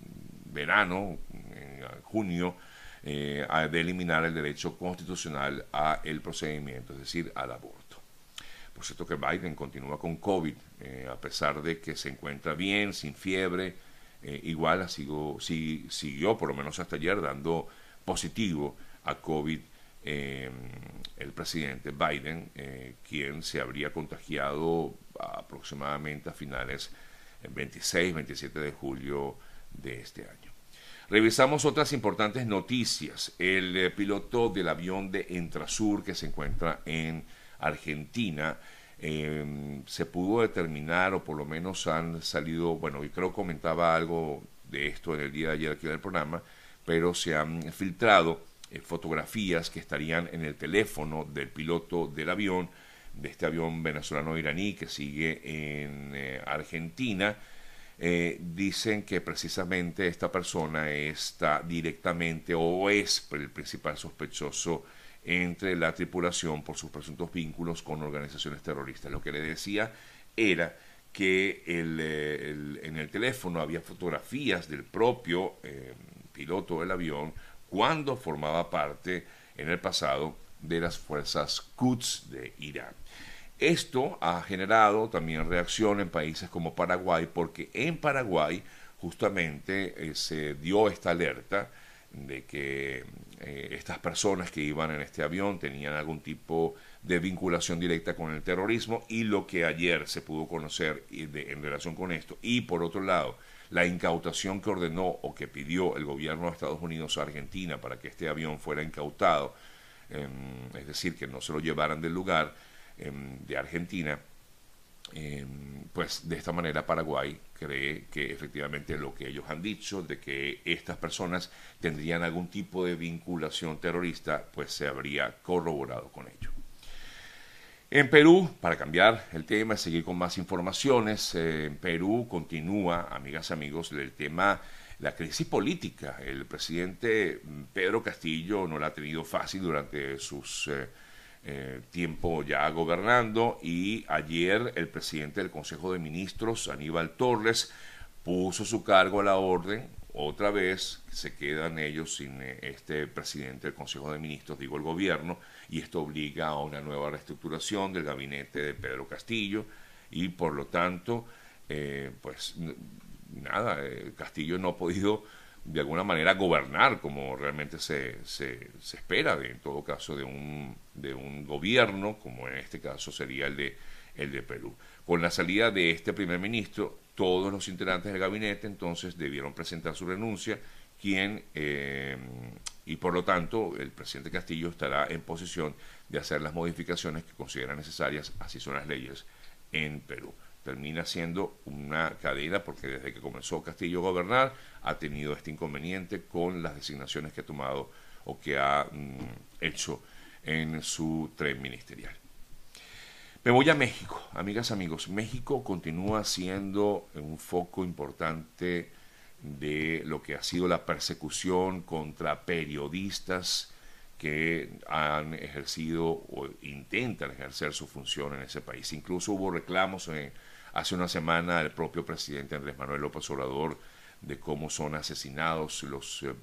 verano, 0.46 1.18
en 1.32 1.84
junio, 2.02 2.54
eh, 3.02 3.46
de 3.70 3.80
eliminar 3.80 4.24
el 4.24 4.34
derecho 4.34 4.76
constitucional 4.76 5.66
a 5.72 6.00
el 6.04 6.20
procedimiento, 6.20 6.92
es 6.94 7.00
decir, 7.00 7.32
al 7.34 7.52
aborto. 7.52 7.88
Por 8.78 8.84
cierto 8.84 9.04
que 9.04 9.16
Biden 9.16 9.56
continúa 9.56 9.98
con 9.98 10.18
COVID, 10.18 10.54
eh, 10.78 11.08
a 11.10 11.20
pesar 11.20 11.60
de 11.62 11.80
que 11.80 11.96
se 11.96 12.10
encuentra 12.10 12.54
bien, 12.54 12.92
sin 12.92 13.12
fiebre, 13.12 13.74
eh, 14.22 14.40
igual 14.44 14.88
sigo, 14.88 15.38
si, 15.40 15.86
siguió, 15.90 16.36
por 16.36 16.48
lo 16.48 16.54
menos 16.54 16.78
hasta 16.78 16.96
ayer, 16.96 17.20
dando 17.20 17.68
positivo 18.04 18.76
a 19.04 19.16
COVID 19.16 19.60
el 20.04 21.32
presidente 21.34 21.90
Biden, 21.90 22.50
quien 23.06 23.42
se 23.42 23.60
habría 23.60 23.92
contagiado 23.92 24.94
aproximadamente 25.18 26.30
a 26.30 26.32
finales 26.32 26.90
26, 27.46 28.14
27 28.14 28.58
de 28.58 28.72
julio 28.72 29.36
de 29.70 30.00
este 30.00 30.22
año. 30.22 30.52
Revisamos 31.10 31.64
otras 31.64 31.94
importantes 31.94 32.46
noticias. 32.46 33.32
El 33.38 33.74
eh, 33.76 33.90
piloto 33.90 34.50
del 34.50 34.68
avión 34.68 35.10
de 35.10 35.26
Entrasur 35.30 36.04
que 36.04 36.14
se 36.14 36.26
encuentra 36.26 36.80
en 36.84 37.24
Argentina 37.58 38.58
em, 39.00 39.84
se 39.86 40.06
pudo 40.06 40.42
determinar, 40.42 41.14
o 41.14 41.24
por 41.24 41.36
lo 41.36 41.44
menos 41.44 41.86
han 41.86 42.22
salido, 42.22 42.76
bueno, 42.76 43.04
y 43.04 43.10
creo 43.10 43.32
comentaba 43.32 43.94
algo 43.94 44.42
de 44.70 44.88
esto 44.88 45.14
en 45.14 45.20
el 45.20 45.32
día 45.32 45.48
de 45.48 45.54
ayer 45.54 45.72
aquí 45.72 45.86
en 45.86 46.00
programa, 46.00 46.42
pero 46.84 47.14
se 47.14 47.34
han 47.36 47.62
filtrado 47.72 48.40
eh, 48.70 48.80
fotografías 48.80 49.70
que 49.70 49.80
estarían 49.80 50.28
en 50.32 50.44
el 50.44 50.54
teléfono 50.54 51.24
del 51.24 51.48
piloto 51.48 52.06
del 52.06 52.30
avión, 52.30 52.70
de 53.14 53.28
este 53.30 53.46
avión 53.46 53.82
venezolano-iraní 53.82 54.74
que 54.74 54.88
sigue 54.88 55.40
en 55.44 56.12
eh, 56.14 56.42
Argentina. 56.46 57.36
Eh, 58.00 58.38
dicen 58.40 59.02
que 59.02 59.20
precisamente 59.20 60.06
esta 60.06 60.30
persona 60.30 60.90
está 60.90 61.62
directamente 61.62 62.54
o 62.54 62.88
es 62.90 63.26
el 63.32 63.50
principal 63.50 63.96
sospechoso 63.96 64.84
entre 65.28 65.76
la 65.76 65.94
tripulación 65.94 66.64
por 66.64 66.78
sus 66.78 66.90
presuntos 66.90 67.30
vínculos 67.30 67.82
con 67.82 68.02
organizaciones 68.02 68.62
terroristas. 68.62 69.12
Lo 69.12 69.20
que 69.20 69.30
le 69.30 69.42
decía 69.42 69.92
era 70.34 70.74
que 71.12 71.64
en 71.66 72.96
el 72.96 73.10
teléfono 73.10 73.60
había 73.60 73.82
fotografías 73.82 74.68
del 74.68 74.84
propio 74.84 75.56
piloto 76.32 76.80
del 76.80 76.92
avión 76.92 77.34
cuando 77.68 78.16
formaba 78.16 78.70
parte 78.70 79.26
en 79.56 79.68
el 79.68 79.78
pasado 79.78 80.36
de 80.60 80.80
las 80.80 80.96
fuerzas 80.96 81.60
Quds 81.76 82.30
de 82.30 82.54
Irán. 82.58 82.94
Esto 83.58 84.18
ha 84.20 84.40
generado 84.42 85.08
también 85.08 85.48
reacción 85.48 86.00
en 86.00 86.08
países 86.08 86.48
como 86.48 86.74
Paraguay, 86.74 87.28
porque 87.32 87.70
en 87.74 87.98
Paraguay 87.98 88.62
justamente 88.98 89.94
eh, 89.96 90.14
se 90.14 90.54
dio 90.54 90.88
esta 90.88 91.10
alerta 91.10 91.70
de 92.10 92.44
que 92.44 93.04
eh, 93.40 93.68
estas 93.72 93.98
personas 93.98 94.50
que 94.50 94.60
iban 94.60 94.90
en 94.90 95.00
este 95.00 95.22
avión 95.22 95.58
tenían 95.58 95.94
algún 95.94 96.20
tipo 96.20 96.74
de 97.02 97.18
vinculación 97.18 97.78
directa 97.78 98.16
con 98.16 98.34
el 98.34 98.42
terrorismo 98.42 99.04
y 99.08 99.24
lo 99.24 99.46
que 99.46 99.64
ayer 99.64 100.08
se 100.08 100.22
pudo 100.22 100.48
conocer 100.48 101.04
en 101.10 101.62
relación 101.62 101.94
con 101.94 102.12
esto. 102.12 102.38
Y 102.42 102.62
por 102.62 102.82
otro 102.82 103.00
lado, 103.02 103.36
la 103.70 103.86
incautación 103.86 104.60
que 104.60 104.70
ordenó 104.70 105.06
o 105.06 105.34
que 105.34 105.46
pidió 105.48 105.96
el 105.96 106.04
gobierno 106.04 106.46
de 106.46 106.52
Estados 106.52 106.80
Unidos 106.80 107.18
a 107.18 107.22
Argentina 107.22 107.80
para 107.80 107.98
que 107.98 108.08
este 108.08 108.28
avión 108.28 108.58
fuera 108.58 108.82
incautado, 108.82 109.54
em, 110.10 110.74
es 110.74 110.86
decir, 110.86 111.16
que 111.16 111.26
no 111.26 111.40
se 111.40 111.52
lo 111.52 111.60
llevaran 111.60 112.00
del 112.00 112.14
lugar 112.14 112.54
em, 112.98 113.38
de 113.46 113.56
Argentina, 113.56 114.18
em, 115.12 115.84
pues 115.92 116.28
de 116.28 116.36
esta 116.36 116.52
manera 116.52 116.84
Paraguay 116.86 117.38
cree 117.58 118.06
que 118.10 118.32
efectivamente 118.32 118.96
lo 118.96 119.14
que 119.14 119.28
ellos 119.28 119.44
han 119.48 119.62
dicho 119.62 120.02
de 120.02 120.18
que 120.18 120.60
estas 120.64 120.96
personas 120.96 121.50
tendrían 121.80 122.22
algún 122.22 122.48
tipo 122.48 122.84
de 122.84 122.94
vinculación 122.94 123.80
terrorista, 123.80 124.46
pues 124.52 124.72
se 124.72 124.86
habría 124.86 125.36
corroborado 125.42 126.08
con 126.12 126.26
ello. 126.28 126.50
En 127.90 128.10
Perú, 128.10 128.50
para 128.60 128.76
cambiar 128.76 129.28
el 129.32 129.46
tema 129.46 129.74
y 129.74 129.78
seguir 129.78 130.04
con 130.04 130.16
más 130.16 130.36
informaciones, 130.36 131.34
eh, 131.34 131.64
en 131.64 131.76
Perú 131.76 132.26
continúa, 132.28 133.08
amigas 133.10 133.48
y 133.48 133.52
amigos, 133.54 133.92
el 133.92 134.12
tema, 134.12 134.60
la 134.98 135.16
crisis 135.16 135.46
política. 135.46 136.18
El 136.22 136.44
presidente 136.44 137.40
Pedro 137.72 138.02
Castillo 138.02 138.66
no 138.66 138.78
la 138.78 138.88
ha 138.88 138.94
tenido 138.94 139.24
fácil 139.24 139.62
durante 139.62 140.18
sus 140.18 140.68
eh, 140.68 140.88
eh, 141.44 141.80
tiempo 141.90 142.42
ya 142.42 142.68
gobernando 142.70 143.58
y 143.62 144.04
ayer 144.08 144.72
el 144.76 144.88
presidente 144.88 145.40
del 145.40 145.50
Consejo 145.50 145.92
de 145.92 145.98
Ministros, 145.98 146.68
Aníbal 146.68 147.10
Torres, 147.10 147.72
puso 148.22 148.64
su 148.64 148.84
cargo 148.84 149.20
a 149.20 149.24
la 149.24 149.36
orden. 149.36 149.88
Otra 150.12 150.50
vez 150.50 151.02
se 151.10 151.36
quedan 151.36 151.78
ellos 151.78 152.16
sin 152.16 152.42
eh, 152.42 152.58
este 152.62 153.06
presidente 153.06 153.68
del 153.68 153.74
Consejo 153.74 154.12
de 154.12 154.18
Ministros, 154.18 154.58
digo 154.58 154.76
el 154.76 154.82
gobierno, 154.82 155.38
y 155.68 155.80
esto 155.80 156.02
obliga 156.02 156.48
a 156.48 156.58
una 156.58 156.80
nueva 156.80 157.10
reestructuración 157.10 157.92
del 157.92 158.04
gabinete 158.04 158.60
de 158.60 158.74
Pedro 158.74 159.06
Castillo. 159.06 159.64
Y 160.10 160.28
por 160.28 160.54
lo 160.54 160.66
tanto, 160.66 161.26
eh, 161.68 162.10
pues 162.20 162.56
nada, 163.32 163.84
eh, 163.84 164.12
Castillo 164.16 164.58
no 164.58 164.70
ha 164.70 164.76
podido 164.76 165.24
de 165.72 165.80
alguna 165.80 166.02
manera 166.02 166.34
gobernar 166.34 166.98
como 167.00 167.36
realmente 167.36 167.78
se, 167.78 168.24
se, 168.24 168.70
espera, 168.80 169.36
de, 169.36 169.50
en 169.50 169.60
todo 169.60 169.84
caso, 169.84 170.16
de 170.16 170.24
un, 170.24 170.74
de 170.94 171.12
un 171.12 171.44
gobierno, 171.44 172.18
como 172.18 172.48
en 172.48 172.54
este 172.56 172.80
caso 172.80 173.12
sería 173.12 173.46
el 173.46 173.56
de, 173.56 173.76
el 174.16 174.32
de 174.32 174.42
Perú. 174.42 174.74
Con 175.04 175.20
la 175.20 175.30
salida 175.30 175.70
de 175.70 175.90
este 175.90 176.14
primer 176.14 176.38
ministro, 176.38 177.00
todos 177.14 177.52
los 177.52 177.68
integrantes 177.68 178.10
del 178.10 178.20
gabinete 178.20 178.66
entonces 178.66 179.18
debieron 179.18 179.52
presentar 179.52 179.94
su 179.94 180.06
renuncia, 180.06 180.58
quien, 181.00 181.44
eh, 181.54 182.16
y 182.86 182.96
por 182.96 183.12
lo 183.12 183.24
tanto 183.24 183.76
el 183.78 183.90
presidente 183.90 184.30
Castillo 184.30 184.70
estará 184.70 185.06
en 185.08 185.20
posición 185.20 185.74
de 186.08 186.18
hacer 186.18 186.40
las 186.40 186.54
modificaciones 186.54 187.24
que 187.24 187.34
considera 187.34 187.76
necesarias, 187.76 188.32
así 188.38 188.58
son 188.58 188.74
las 188.74 188.86
leyes, 188.86 189.26
en 189.70 190.00
Perú. 190.00 190.32
Termina 190.68 191.06
siendo 191.06 191.62
una 191.64 192.18
cadena 192.20 192.62
porque 192.62 192.88
desde 192.88 193.14
que 193.14 193.22
comenzó 193.22 193.62
Castillo 193.62 194.00
a 194.00 194.10
gobernar 194.10 194.52
ha 194.82 194.98
tenido 194.98 195.32
este 195.32 195.50
inconveniente 195.50 196.26
con 196.26 196.62
las 196.62 196.74
designaciones 196.74 197.32
que 197.32 197.40
ha 197.40 197.46
tomado 197.46 197.90
o 198.26 198.38
que 198.38 198.58
ha 198.58 198.86
mm, 198.92 199.18
hecho 199.62 200.02
en 200.42 200.82
su 200.82 201.30
tren 201.34 201.62
ministerial. 201.62 202.14
Me 203.44 203.50
voy 203.50 203.70
a 203.70 203.74
México, 203.74 204.22
amigas, 204.34 204.70
amigos. 204.70 205.08
México 205.08 205.64
continúa 205.64 206.22
siendo 206.24 207.08
un 207.14 207.38
foco 207.38 207.82
importante 207.82 208.90
de 209.40 210.02
lo 210.04 210.22
que 210.22 210.34
ha 210.34 210.42
sido 210.42 210.68
la 210.68 210.84
persecución 210.84 211.80
contra 211.80 212.44
periodistas 212.44 213.72
que 214.18 214.78
han 214.86 215.32
ejercido 215.32 216.08
o 216.08 216.46
intentan 216.60 217.30
ejercer 217.30 217.72
su 217.72 217.86
función 217.86 218.34
en 218.34 218.42
ese 218.42 218.60
país. 218.60 218.92
Incluso 218.92 219.32
hubo 219.32 219.50
reclamos 219.50 220.10
hace 220.78 220.94
una 220.94 221.08
semana 221.08 221.58
del 221.58 221.72
propio 221.72 222.06
presidente 222.06 222.54
Andrés 222.54 222.78
Manuel 222.78 223.00
López 223.00 223.28
Obrador 223.30 223.78
de 224.20 224.38
cómo 224.38 224.70
son 224.70 224.94
asesinados 224.94 225.82
los 225.82 226.22
eh, 226.22 226.34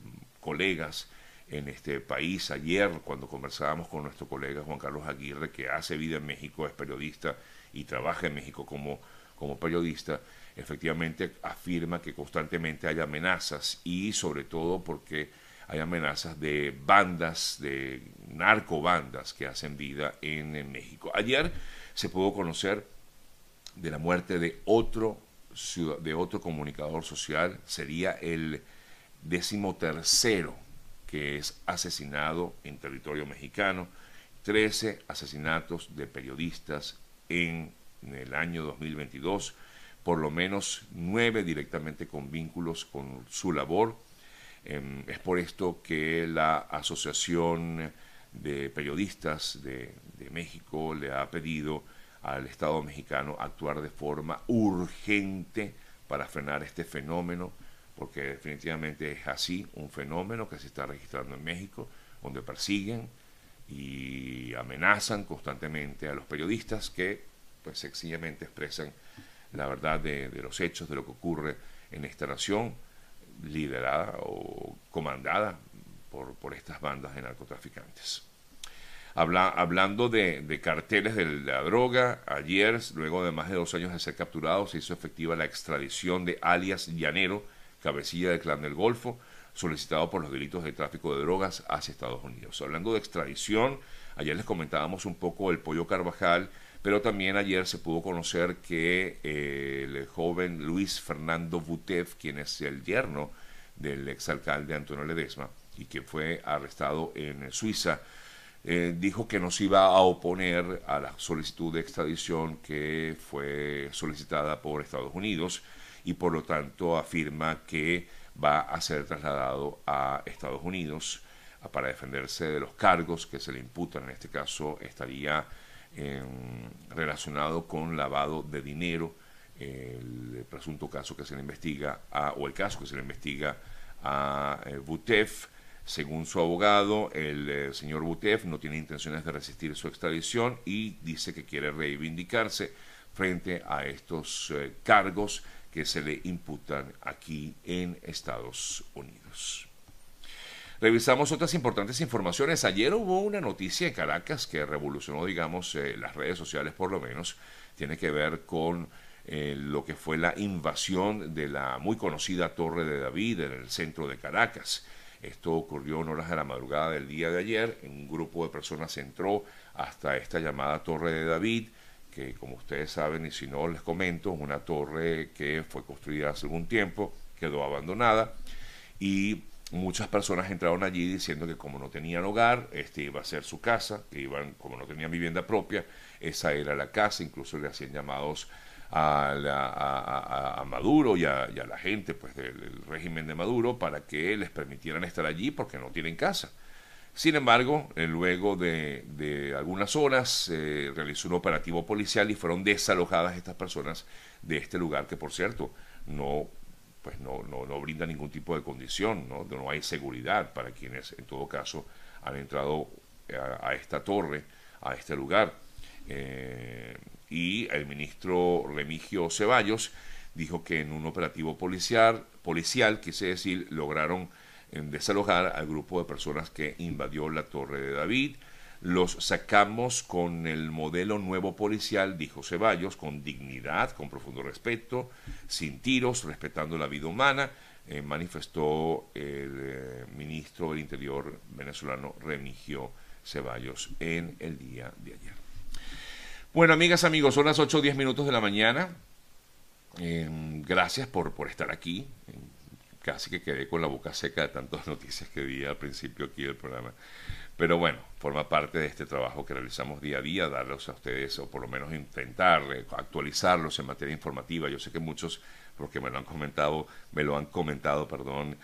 colegas 0.42 1.10
en 1.48 1.70
este 1.70 2.02
país. 2.02 2.52
Ayer, 2.52 2.90
cuando 3.04 3.28
conversábamos 3.28 3.88
con 3.88 4.04
nuestro 4.04 4.28
colega 4.28 4.62
Juan 4.62 4.80
Carlos 4.80 5.08
Aguirre, 5.08 5.52
que 5.52 5.70
hace 5.70 5.96
vida 5.96 6.18
en 6.18 6.26
México, 6.26 6.66
es 6.68 6.74
periodista 6.74 7.38
y 7.72 7.86
trabaja 7.86 8.28
en 8.28 8.36
México 8.36 8.66
como, 8.66 9.00
como 9.38 9.58
periodista, 9.58 10.20
efectivamente 10.56 11.36
afirma 11.42 12.02
que 12.02 12.14
constantemente 12.14 12.88
hay 12.88 13.00
amenazas 13.00 13.80
y 13.86 14.12
sobre 14.12 14.44
todo 14.44 14.84
porque 14.84 15.32
hay 15.68 15.80
amenazas 15.80 16.40
de 16.40 16.78
bandas, 16.86 17.58
de 17.60 18.12
narcobandas 18.28 19.34
que 19.34 19.48
hacen 19.48 19.78
vida 19.78 20.16
en 20.22 20.72
México. 20.72 21.12
Ayer 21.16 21.52
se 21.94 22.10
pudo 22.10 22.34
conocer 22.34 22.95
de 23.76 23.92
la 23.92 23.98
muerte 23.98 24.40
de 24.40 24.62
otro, 24.66 25.18
de 26.02 26.14
otro 26.14 26.42
comunicador 26.42 27.04
social, 27.04 27.60
sería 27.66 28.12
el 28.12 28.62
decimotercero 29.22 30.56
que 31.08 31.38
es 31.38 31.62
asesinado 31.66 32.56
en 32.64 32.78
territorio 32.78 33.26
mexicano, 33.26 33.88
13 34.44 35.00
asesinatos 35.08 35.96
de 35.96 36.08
periodistas 36.08 37.00
en, 37.30 37.74
el 38.02 38.36
año 38.36 38.64
2022, 38.64 39.56
por 40.04 40.20
lo 40.20 40.30
menos 40.30 40.86
nueve 40.92 41.44
directamente 41.44 42.08
con 42.08 42.30
vínculos 42.30 42.86
con 42.86 43.26
su 43.30 43.52
labor. 43.52 43.96
Em, 44.64 45.04
es 45.08 45.18
por 45.20 45.40
esto 45.40 45.82
que 45.82 46.28
la 46.28 46.58
Asociación 46.58 47.92
de 48.32 48.70
Periodistas 48.70 49.64
de 49.64 49.94
México 50.32 50.94
le 50.94 51.12
ha 51.12 51.32
pedido 51.32 51.84
al 52.26 52.48
Estado 52.48 52.82
mexicano 52.82 53.38
actuar 53.40 53.82
de 53.82 53.90
forma 53.90 54.42
urgente 54.48 55.76
para 56.08 56.28
frenar 56.28 56.64
este 56.64 56.84
fenómeno 56.84 57.54
porque 57.96 58.22
definitivamente 58.22 59.12
es 59.12 59.28
así 59.28 59.66
un 59.76 59.90
fenómeno 59.90 60.50
que 60.50 60.60
se 60.60 60.68
está 60.68 60.86
registrando 60.86 61.36
en 61.36 61.44
México, 61.44 61.88
donde 62.22 62.42
persiguen 62.42 63.10
y 63.70 64.54
amenazan 64.54 65.24
constantemente 65.24 66.08
a 66.10 66.14
los 66.14 66.26
periodistas 66.26 66.90
que 66.90 67.24
pues 67.64 67.80
sencillamente 67.80 68.46
expresan 68.46 68.92
la 69.54 69.66
verdad 69.68 70.00
de, 70.00 70.30
los 70.30 70.60
hechos, 70.60 70.90
de 70.90 70.96
lo 70.96 71.06
que 71.06 71.12
ocurre 71.12 71.56
en 71.90 72.06
esta 72.06 72.28
nación, 72.28 72.76
liderada 73.44 74.18
o 74.20 74.78
comandada 74.92 75.58
por, 76.12 76.36
por 76.36 76.54
estas 76.54 76.82
bandas 76.82 77.16
de 77.16 77.22
narcotraficantes. 77.22 78.35
Habla, 79.18 79.48
hablando 79.48 80.10
de, 80.10 80.42
de, 80.42 80.60
carteles 80.60 81.16
de 81.16 81.24
la 81.26 81.62
droga, 81.62 82.22
ayer, 82.28 82.82
luego 82.96 83.24
de 83.24 83.32
más 83.32 83.50
de 83.50 83.56
dos 83.56 83.74
años 83.74 83.94
de 83.94 84.00
ser 84.00 84.18
capturado, 84.18 84.68
se 84.68 84.80
hizo 84.80 84.94
efectiva 84.94 85.38
la 85.38 85.46
extradición 85.46 86.26
de 86.26 86.38
alias 86.42 86.88
Llanero, 86.88 87.46
cabecilla 87.82 88.32
del 88.32 88.42
Clan 88.42 88.62
del 88.62 88.74
Golfo, 88.74 89.18
solicitado 89.54 90.10
por 90.10 90.22
los 90.22 90.34
delitos 90.34 90.66
de 90.66 90.74
tráfico 90.74 91.16
de 91.16 91.22
drogas 91.22 91.64
hacia 91.70 91.94
Estados 91.94 92.26
Unidos. 92.26 92.62
Hablando 92.62 92.92
de 92.92 93.00
extradición, 93.00 93.80
ayer 94.18 94.36
les 94.36 94.46
comentábamos 94.46 95.06
un 95.06 95.16
poco 95.16 95.50
el 95.50 95.60
pollo 95.60 95.88
Carvajal, 95.88 96.50
pero 96.82 97.00
también 97.00 97.38
ayer 97.38 97.66
se 97.68 97.78
pudo 97.78 98.02
conocer 98.02 98.58
que 98.58 99.20
eh, 99.24 99.88
el 99.88 100.08
joven 100.08 100.66
Luis 100.66 101.00
Fernando 101.00 101.62
Butev, 101.62 102.18
quien 102.20 102.38
es 102.38 102.60
el 102.60 102.84
yerno 102.84 103.32
del 103.78 104.10
exalcalde 104.10 104.76
Antonio 104.76 105.06
Ledesma 105.06 105.50
y 105.78 105.86
que 105.86 106.02
fue 106.02 106.42
arrestado 106.44 107.14
en 107.16 107.50
Suiza, 107.54 108.02
eh, 108.68 108.96
dijo 108.98 109.28
que 109.28 109.40
no 109.40 109.52
se 109.52 109.66
iba 109.66 109.86
a 109.86 110.00
oponer 110.00 110.82
a 110.88 111.00
la 111.00 111.14
solicitud 111.18 111.72
de 111.72 111.82
extradición 111.82 112.58
que 112.58 113.16
fue 113.20 113.90
solicitada 113.92 114.60
por 114.62 114.82
Estados 114.82 115.14
Unidos 115.14 115.62
y 116.04 116.14
por 116.14 116.34
lo 116.34 116.44
tanto 116.44 116.98
afirma 116.98 117.62
que 117.68 118.08
va 118.44 118.62
a 118.62 118.82
ser 118.82 119.06
trasladado 119.06 119.82
a 119.86 120.24
Estados 120.26 120.62
Unidos 120.64 121.22
para 121.72 121.90
defenderse 121.90 122.46
de 122.46 122.60
los 122.60 122.74
cargos 122.74 123.28
que 123.28 123.40
se 123.40 123.52
le 123.52 123.60
imputan. 123.60 124.06
En 124.06 124.10
este 124.12 124.30
caso 124.30 124.80
estaría 124.82 125.46
em, 125.96 126.70
relacionado 126.90 127.68
con 127.68 127.96
lavado 127.96 128.44
de 128.44 128.62
dinero, 128.62 129.16
el 129.58 130.46
presunto 130.50 130.90
caso 130.90 131.16
que 131.16 131.24
se 131.24 131.36
le 131.36 131.42
investiga, 131.42 132.02
a, 132.12 132.32
o 132.32 132.48
el 132.48 132.54
caso 132.54 132.80
que 132.80 132.86
se 132.86 132.96
le 132.96 133.02
investiga 133.02 133.58
a 134.04 134.60
eh, 134.66 134.78
Butef. 134.78 135.48
Según 135.86 136.26
su 136.26 136.40
abogado, 136.40 137.12
el 137.14 137.48
eh, 137.48 137.74
señor 137.74 138.02
Butef 138.02 138.46
no 138.46 138.60
tiene 138.60 138.76
intenciones 138.76 139.24
de 139.24 139.32
resistir 139.32 139.76
su 139.76 139.88
extradición 139.88 140.60
y 140.66 140.98
dice 141.04 141.32
que 141.32 141.46
quiere 141.46 141.72
reivindicarse 141.72 142.74
frente 143.14 143.62
a 143.68 143.86
estos 143.86 144.52
eh, 144.56 144.74
cargos 144.82 145.44
que 145.72 145.86
se 145.86 146.02
le 146.02 146.22
imputan 146.24 146.92
aquí 147.02 147.54
en 147.64 148.00
Estados 148.02 148.84
Unidos. 148.96 149.68
Revisamos 150.82 151.32
otras 151.32 151.54
importantes 151.54 152.02
informaciones. 152.02 152.66
Ayer 152.66 152.92
hubo 152.96 153.22
una 153.22 153.40
noticia 153.40 153.88
en 153.88 153.94
Caracas 153.94 154.48
que 154.48 154.66
revolucionó, 154.66 155.24
digamos, 155.24 155.76
eh, 155.76 155.96
las 155.98 156.16
redes 156.16 156.40
sociales 156.40 156.74
por 156.74 156.92
lo 156.92 157.00
menos. 157.00 157.38
Tiene 157.76 157.96
que 157.96 158.10
ver 158.10 158.46
con 158.46 158.90
lo 159.28 159.84
que 159.84 159.96
fue 159.96 160.20
la 160.20 160.36
invasión 160.38 161.34
de 161.34 161.48
la 161.48 161.80
muy 161.80 161.98
conocida 161.98 162.54
Torre 162.54 162.86
de 162.86 163.00
David 163.00 163.40
en 163.40 163.52
el 163.54 163.70
centro 163.72 164.08
de 164.08 164.18
Caracas. 164.18 164.86
Esto 165.22 165.54
ocurrió 165.54 166.02
en 166.02 166.10
horas 166.10 166.30
de 166.30 166.36
la 166.36 166.44
madrugada 166.44 166.92
del 166.92 167.08
día 167.08 167.30
de 167.32 167.40
ayer. 167.40 167.80
Un 167.84 168.08
grupo 168.08 168.46
de 168.46 168.52
personas 168.52 168.96
entró 168.98 169.44
hasta 169.74 170.18
esta 170.18 170.40
llamada 170.40 170.84
Torre 170.84 171.12
de 171.12 171.26
David, 171.26 171.70
que 172.12 172.34
como 172.34 172.56
ustedes 172.56 172.92
saben, 172.92 173.26
y 173.26 173.32
si 173.32 173.48
no 173.48 173.68
les 173.68 173.82
comento, 173.82 174.34
es 174.34 174.40
una 174.40 174.60
torre 174.60 175.32
que 175.32 175.64
fue 175.68 175.84
construida 175.84 176.30
hace 176.30 176.46
algún 176.46 176.68
tiempo, 176.68 177.14
quedó 177.38 177.64
abandonada 177.64 178.34
y 179.00 179.44
muchas 179.72 180.08
personas 180.08 180.50
entraron 180.50 180.84
allí 180.84 181.12
diciendo 181.12 181.46
que 181.46 181.58
como 181.58 181.80
no 181.80 181.90
tenían 181.90 182.24
hogar, 182.24 182.70
este 182.72 183.04
iba 183.04 183.22
a 183.22 183.26
ser 183.26 183.44
su 183.44 183.60
casa, 183.60 184.04
que 184.10 184.22
iban, 184.22 184.54
como 184.54 184.78
no 184.78 184.86
tenían 184.86 185.12
vivienda 185.12 185.46
propia, 185.46 185.86
esa 186.20 186.54
era 186.54 186.76
la 186.76 186.92
casa, 186.92 187.24
incluso 187.24 187.58
le 187.58 187.68
hacían 187.68 187.92
llamados 187.92 188.48
a, 188.92 190.64
Maduro 190.68 191.18
y 191.18 191.26
a, 191.26 191.48
la 191.48 191.78
gente 191.78 192.14
pues 192.14 192.36
del, 192.36 192.82
régimen 192.88 193.28
de 193.28 193.36
Maduro 193.36 193.78
para 193.78 194.02
que 194.02 194.36
les 194.38 194.50
permitieran 194.50 195.04
estar 195.04 195.26
allí 195.26 195.52
porque 195.52 195.78
no 195.78 195.92
tienen 195.92 196.16
casa. 196.16 196.52
Sin 197.14 197.36
embargo, 197.36 197.90
eh, 197.96 198.08
luego 198.08 198.58
de, 198.58 199.54
algunas 199.58 199.96
horas 199.96 200.30
se 200.30 200.92
realizó 200.94 201.30
un 201.30 201.36
operativo 201.36 201.86
policial 201.86 202.30
y 202.30 202.36
fueron 202.36 202.64
desalojadas 202.64 203.38
estas 203.38 203.56
personas 203.56 204.06
de 204.42 204.58
este 204.58 204.78
lugar 204.78 205.08
que, 205.08 205.16
por 205.16 205.32
cierto, 205.32 205.74
no 206.08 206.48
pues 207.02 207.20
no, 207.20 207.44
no, 207.44 207.68
no 207.68 207.80
brinda 207.80 208.08
ningún 208.08 208.32
tipo 208.32 208.56
de 208.56 208.64
condición, 208.64 209.30
¿no? 209.30 209.44
no 209.44 209.70
hay 209.70 209.84
seguridad 209.84 210.54
para 210.54 210.72
quienes 210.72 211.14
en 211.14 211.26
todo 211.26 211.48
caso 211.48 211.86
han 212.24 212.36
entrado 212.36 212.90
a, 213.62 213.76
esta 213.76 214.04
torre, 214.04 214.44
a 214.82 214.94
este 214.94 215.16
lugar. 215.16 215.54
Eh, 216.08 216.96
y 217.30 217.68
el 217.72 217.86
ministro 217.86 218.66
Remigio 218.74 219.30
Ceballos 219.30 219.92
dijo 220.34 220.64
que 220.64 220.82
en 220.82 220.92
un 220.92 221.06
operativo 221.06 221.58
policial, 221.58 222.26
policial 222.42 223.00
quise 223.00 223.28
decir, 223.28 223.68
lograron 223.72 224.30
eh, 224.72 224.82
desalojar 224.84 225.54
al 225.56 225.68
grupo 225.68 226.00
de 226.00 226.06
personas 226.06 226.50
que 226.50 226.76
invadió 226.80 227.30
la 227.30 227.46
Torre 227.46 227.82
de 227.82 227.92
David, 227.94 228.36
los 228.82 229.14
sacamos 229.14 230.04
con 230.04 230.46
el 230.46 230.70
modelo 230.70 231.18
nuevo 231.18 231.56
policial, 231.56 232.18
dijo 232.18 232.44
Ceballos, 232.44 232.98
con 232.98 233.24
dignidad, 233.24 233.92
con 233.92 234.10
profundo 234.10 234.44
respeto, 234.44 235.10
sin 235.48 235.80
tiros, 235.80 236.24
respetando 236.26 236.78
la 236.78 236.88
vida 236.88 237.08
humana, 237.08 237.50
eh, 237.88 238.02
manifestó 238.02 239.10
el 239.14 239.54
eh, 239.60 240.06
ministro 240.16 240.72
del 240.72 240.80
Interior 240.80 241.40
venezolano 241.50 242.16
Remigio 242.20 242.92
Ceballos 243.24 243.92
en 244.00 244.36
el 244.40 244.58
día 244.58 244.94
de 244.98 245.14
ayer. 245.14 245.45
Bueno, 246.56 246.74
amigas, 246.74 247.04
amigos, 247.04 247.34
son 247.34 247.48
las 247.48 247.60
8 247.60 247.80
o 247.80 247.82
10 247.82 247.98
minutos 247.98 248.26
de 248.26 248.32
la 248.32 248.40
mañana. 248.40 248.88
Em, 249.98 250.62
gracias 250.62 251.06
por, 251.06 251.34
por 251.34 251.50
estar 251.50 251.70
aquí. 251.70 252.08
Casi 253.02 253.30
que 253.30 253.42
quedé 253.42 253.68
con 253.68 253.82
la 253.82 253.88
boca 253.88 254.14
seca 254.14 254.44
de 254.44 254.48
tantas 254.48 254.88
noticias 254.88 255.30
que 255.30 255.42
di 255.42 255.66
al 255.66 255.76
principio 255.76 256.28
aquí 256.28 256.44
del 256.44 256.56
programa. 256.56 256.94
Pero 257.58 257.78
bueno, 257.78 258.00
forma 258.20 258.48
parte 258.48 258.78
de 258.78 258.86
este 258.86 259.06
trabajo 259.06 259.46
que 259.46 259.54
realizamos 259.54 260.00
día 260.00 260.20
a 260.20 260.22
día, 260.22 260.48
darlos 260.48 260.88
a 260.88 260.94
ustedes, 260.94 261.38
o 261.40 261.52
por 261.52 261.62
lo 261.62 261.68
menos 261.68 261.94
intentar 261.94 262.64
actualizarlos 262.96 263.78
en 263.80 263.88
materia 263.88 264.14
informativa. 264.14 264.70
Yo 264.70 264.80
sé 264.80 264.94
que 264.94 265.00
muchos, 265.00 265.42
porque 265.78 266.00
me 266.00 266.10
lo 266.10 266.20
han 266.20 266.24
comentado, 266.24 266.88
me 267.12 267.26
lo 267.26 267.36
han 267.36 267.48
comentado, 267.48 268.08
perdón, 268.08 268.56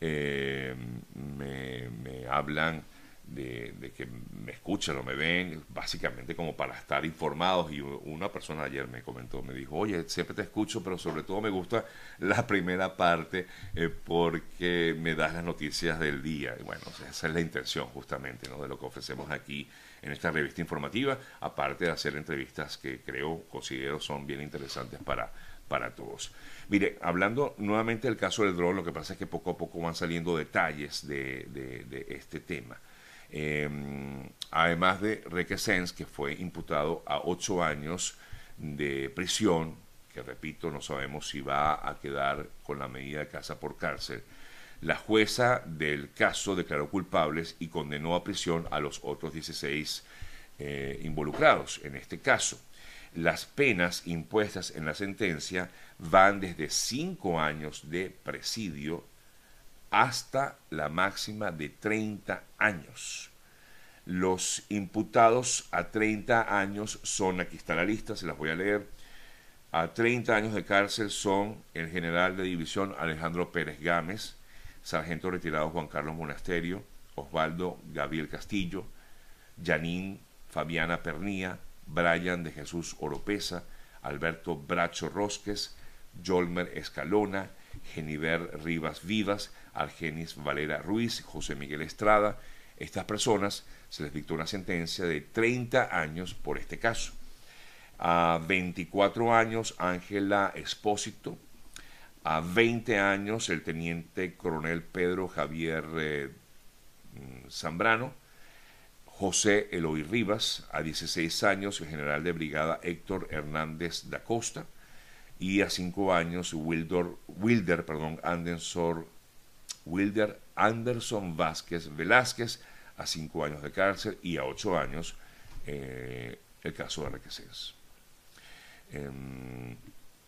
eh, 0.00 0.74
me 1.14 2.26
hablan 2.26 2.84
de, 3.26 3.92
que 3.96 4.06
me 4.06 4.52
escuchan 4.52 4.96
o 4.96 5.02
me 5.02 5.14
ven, 5.14 5.64
básicamente 5.68 6.36
como 6.36 6.56
para 6.56 6.78
estar 6.78 7.04
informados. 7.04 7.72
Y 7.72 7.80
una 7.80 8.30
persona 8.30 8.64
ayer 8.64 8.86
me 8.88 9.02
comentó, 9.02 9.42
me 9.42 9.54
dijo, 9.54 9.76
oye, 9.76 10.08
siempre 10.08 10.34
te 10.34 10.42
escucho, 10.42 10.82
pero 10.82 10.98
sobre 10.98 11.22
todo 11.22 11.40
me 11.40 11.50
gusta 11.50 11.84
la 12.18 12.46
primera 12.46 12.96
parte 12.96 13.46
eh, 13.74 13.88
porque 13.88 14.94
me 14.98 15.14
das 15.14 15.34
las 15.34 15.44
noticias 15.44 15.98
del 15.98 16.22
día. 16.22 16.54
Y 16.58 16.62
bueno, 16.62 16.82
esa 17.08 17.26
es 17.26 17.34
la 17.34 17.40
intención 17.40 17.86
justamente 17.88 18.48
¿no? 18.48 18.60
de 18.62 18.68
lo 18.68 18.78
que 18.78 18.86
ofrecemos 18.86 19.30
aquí 19.30 19.68
en 20.02 20.12
esta 20.12 20.30
revista 20.30 20.60
informativa, 20.60 21.18
aparte 21.40 21.86
de 21.86 21.90
hacer 21.90 22.14
entrevistas 22.16 22.76
que 22.76 23.00
creo, 23.00 23.44
considero 23.48 23.98
son 24.00 24.26
bien 24.26 24.42
interesantes 24.42 25.00
para, 25.02 25.32
para 25.66 25.94
todos. 25.94 26.30
Mire, 26.68 26.98
hablando 27.00 27.54
nuevamente 27.56 28.06
del 28.06 28.18
caso 28.18 28.44
del 28.44 28.54
dron, 28.54 28.76
lo 28.76 28.84
que 28.84 28.92
pasa 28.92 29.14
es 29.14 29.18
que 29.18 29.26
poco 29.26 29.52
a 29.52 29.56
poco 29.56 29.80
van 29.80 29.94
saliendo 29.94 30.36
detalles 30.36 31.06
de, 31.06 31.46
de 31.48 32.06
este 32.10 32.40
tema. 32.40 32.78
Em, 33.30 34.30
además 34.50 35.00
de 35.00 35.22
Requesens, 35.28 35.92
que 35.92 36.06
fue 36.06 36.34
imputado 36.34 37.02
a 37.06 37.20
ocho 37.24 37.62
años 37.62 38.16
de 38.56 39.10
prisión, 39.10 39.76
que 40.12 40.22
repito, 40.22 40.70
no 40.70 40.80
sabemos 40.80 41.28
si 41.28 41.40
va 41.40 41.88
a 41.88 41.98
quedar 41.98 42.48
con 42.62 42.78
la 42.78 42.88
medida 42.88 43.20
de 43.20 43.28
casa 43.28 43.58
por 43.58 43.76
cárcel. 43.76 44.22
La 44.80 44.96
jueza 44.96 45.62
del 45.66 46.12
caso 46.12 46.54
declaró 46.54 46.90
culpables 46.90 47.56
y 47.58 47.68
condenó 47.68 48.14
a 48.14 48.22
prisión 48.22 48.68
a 48.70 48.80
los 48.80 49.00
otros 49.02 49.32
16 49.32 50.04
eh, 50.58 51.00
involucrados 51.02 51.80
en 51.82 51.96
este 51.96 52.20
caso. 52.20 52.60
Las 53.14 53.44
penas 53.46 54.06
impuestas 54.06 54.72
en 54.72 54.84
la 54.84 54.94
sentencia 54.94 55.70
van 55.98 56.40
desde 56.40 56.68
cinco 56.70 57.40
años 57.40 57.88
de 57.88 58.10
presidio 58.10 59.04
hasta 59.94 60.58
la 60.70 60.88
máxima 60.88 61.52
de 61.52 61.68
30 61.68 62.42
años. 62.58 63.30
Los 64.04 64.64
imputados 64.68 65.68
a 65.70 65.92
30 65.92 66.58
años 66.58 66.98
son, 67.04 67.40
aquí 67.40 67.56
está 67.56 67.76
la 67.76 67.84
lista, 67.84 68.16
se 68.16 68.26
las 68.26 68.36
voy 68.36 68.50
a 68.50 68.56
leer, 68.56 68.88
a 69.70 69.94
30 69.94 70.34
años 70.34 70.52
de 70.52 70.64
cárcel 70.64 71.10
son 71.10 71.62
el 71.74 71.90
general 71.90 72.36
de 72.36 72.42
división 72.42 72.92
Alejandro 72.98 73.52
Pérez 73.52 73.80
Gámez, 73.80 74.34
sargento 74.82 75.30
retirado 75.30 75.70
Juan 75.70 75.86
Carlos 75.86 76.16
Monasterio, 76.16 76.82
Osvaldo 77.14 77.78
Gabriel 77.92 78.28
Castillo, 78.28 78.86
Janín 79.64 80.18
Fabiana 80.50 81.04
Pernía, 81.04 81.60
Brian 81.86 82.42
de 82.42 82.50
Jesús 82.50 82.96
Oropesa, 82.98 83.62
Alberto 84.02 84.56
Bracho 84.56 85.08
Rosques, 85.08 85.76
Jolmer 86.24 86.76
Escalona, 86.76 87.50
Geniver 87.94 88.62
Rivas 88.62 89.04
Vivas, 89.04 89.52
Argenis 89.72 90.36
Valera 90.36 90.78
Ruiz, 90.78 91.22
José 91.22 91.54
Miguel 91.54 91.82
Estrada. 91.82 92.38
Estas 92.76 93.04
personas 93.04 93.64
se 93.88 94.02
les 94.02 94.12
dictó 94.12 94.34
una 94.34 94.46
sentencia 94.46 95.04
de 95.04 95.20
30 95.20 95.96
años 95.96 96.34
por 96.34 96.58
este 96.58 96.78
caso. 96.78 97.12
A 97.98 98.40
24 98.46 99.34
años 99.34 99.74
Ángela 99.78 100.52
Espósito, 100.56 101.38
a 102.24 102.40
20 102.40 102.98
años 102.98 103.48
el 103.50 103.62
teniente 103.62 104.34
coronel 104.34 104.82
Pedro 104.82 105.28
Javier 105.28 105.84
eh, 105.96 106.30
Zambrano, 107.50 108.12
José 109.04 109.68
Eloy 109.70 110.02
Rivas, 110.02 110.66
a 110.72 110.82
16 110.82 111.44
años 111.44 111.80
el 111.80 111.88
general 111.88 112.24
de 112.24 112.32
brigada 112.32 112.80
Héctor 112.82 113.28
Hernández 113.30 114.10
da 114.10 114.24
Costa, 114.24 114.66
y 115.38 115.60
a 115.62 115.70
5 115.70 116.14
años 116.14 116.54
Wilder, 116.54 117.06
Anderson, 118.22 118.78
Anderson 120.54 121.36
Vázquez 121.36 121.94
Velázquez, 121.94 122.60
a 122.96 123.06
5 123.06 123.44
años 123.44 123.62
de 123.62 123.72
cárcel, 123.72 124.18
y 124.22 124.36
a 124.36 124.44
8 124.44 124.78
años 124.78 125.16
eh, 125.66 126.38
el 126.62 126.72
caso 126.72 127.02
de 127.02 127.10
Requesens. 127.10 127.74
Em, 128.92 129.76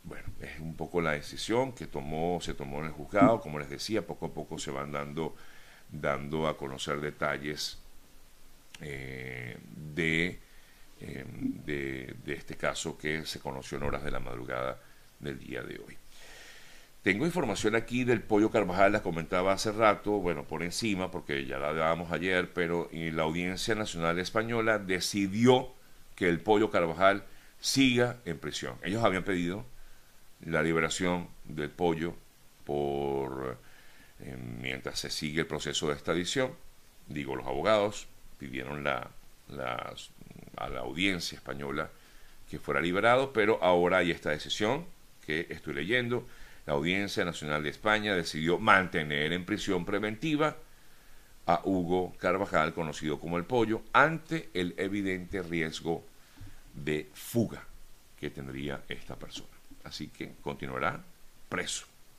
bueno, 0.02 0.24
es 0.40 0.60
un 0.60 0.74
poco 0.76 1.00
la 1.00 1.12
decisión 1.12 1.72
que 1.72 1.86
tomó, 1.86 2.40
se 2.40 2.54
tomó 2.54 2.80
en 2.80 2.86
el 2.86 2.92
juzgado, 2.92 3.40
como 3.40 3.58
les 3.58 3.70
decía, 3.70 4.06
poco 4.06 4.26
a 4.26 4.34
poco 4.34 4.58
se 4.58 4.70
van 4.70 4.92
dando, 4.92 5.34
dando 5.90 6.46
a 6.48 6.56
conocer 6.56 7.00
detalles 7.00 7.78
eh, 8.80 9.56
em, 11.00 11.64
de, 11.64 12.14
de 12.24 12.32
este 12.32 12.56
caso 12.56 12.98
que 12.98 13.24
se 13.26 13.40
conoció 13.40 13.78
en 13.78 13.84
horas 13.84 14.04
de 14.04 14.10
la 14.10 14.20
madrugada 14.20 14.78
del 15.20 15.38
día 15.38 15.62
de 15.62 15.78
hoy. 15.78 15.96
Tengo 17.02 17.24
información 17.24 17.76
aquí 17.76 18.02
del 18.02 18.20
pollo 18.20 18.50
Carvajal, 18.50 18.90
la 18.90 19.02
comentaba 19.02 19.52
hace 19.52 19.70
rato, 19.70 20.12
bueno, 20.12 20.42
por 20.42 20.64
encima, 20.64 21.12
porque 21.12 21.46
ya 21.46 21.58
la 21.58 21.72
dábamos 21.72 22.10
ayer, 22.10 22.52
pero 22.52 22.88
la 22.92 23.22
Audiencia 23.22 23.76
Nacional 23.76 24.18
Española 24.18 24.80
decidió 24.80 25.72
que 26.16 26.28
el 26.28 26.40
pollo 26.40 26.70
Carvajal 26.72 27.22
siga 27.60 28.16
en 28.24 28.38
prisión. 28.38 28.76
Ellos 28.82 29.04
habían 29.04 29.22
pedido 29.22 29.64
la 30.44 30.64
liberación 30.64 31.28
del 31.44 31.70
pollo 31.70 32.16
por 32.64 33.56
eh, 34.18 34.36
mientras 34.60 34.98
se 34.98 35.10
sigue 35.10 35.42
el 35.42 35.46
proceso 35.46 35.86
de 35.86 35.94
extradición. 35.94 36.52
Digo, 37.06 37.36
los 37.36 37.46
abogados 37.46 38.08
pidieron 38.38 38.82
la, 38.82 39.10
a 40.56 40.68
la 40.68 40.80
audiencia 40.80 41.36
española 41.36 41.90
que 42.50 42.58
fuera 42.58 42.80
liberado, 42.80 43.32
pero 43.32 43.62
ahora 43.62 43.98
hay 43.98 44.10
esta 44.10 44.30
decisión 44.30 44.86
que 45.26 45.46
estoy 45.50 45.74
leyendo. 45.74 46.26
La 46.66 46.74
Audiencia 46.74 47.24
Nacional 47.24 47.62
de 47.62 47.70
España 47.70 48.14
decidió 48.14 48.58
mantener 48.58 49.32
en 49.32 49.44
prisión 49.44 49.84
preventiva 49.84 50.56
a 51.46 51.62
Hugo 51.64 52.14
Carvajal, 52.18 52.74
conocido 52.74 53.18
como 53.20 53.36
el 53.36 53.44
Pollo, 53.44 53.82
ante 53.92 54.50
el 54.54 54.74
evidente 54.78 55.42
riesgo 55.42 56.04
de 56.74 57.08
fuga 57.14 57.64
que 58.18 58.30
tendría 58.30 58.82
esta 58.88 59.16
persona. 59.16 59.50
Así 59.84 60.08
que 60.08 60.34
continuará 60.42 61.02
preso. 61.48 61.86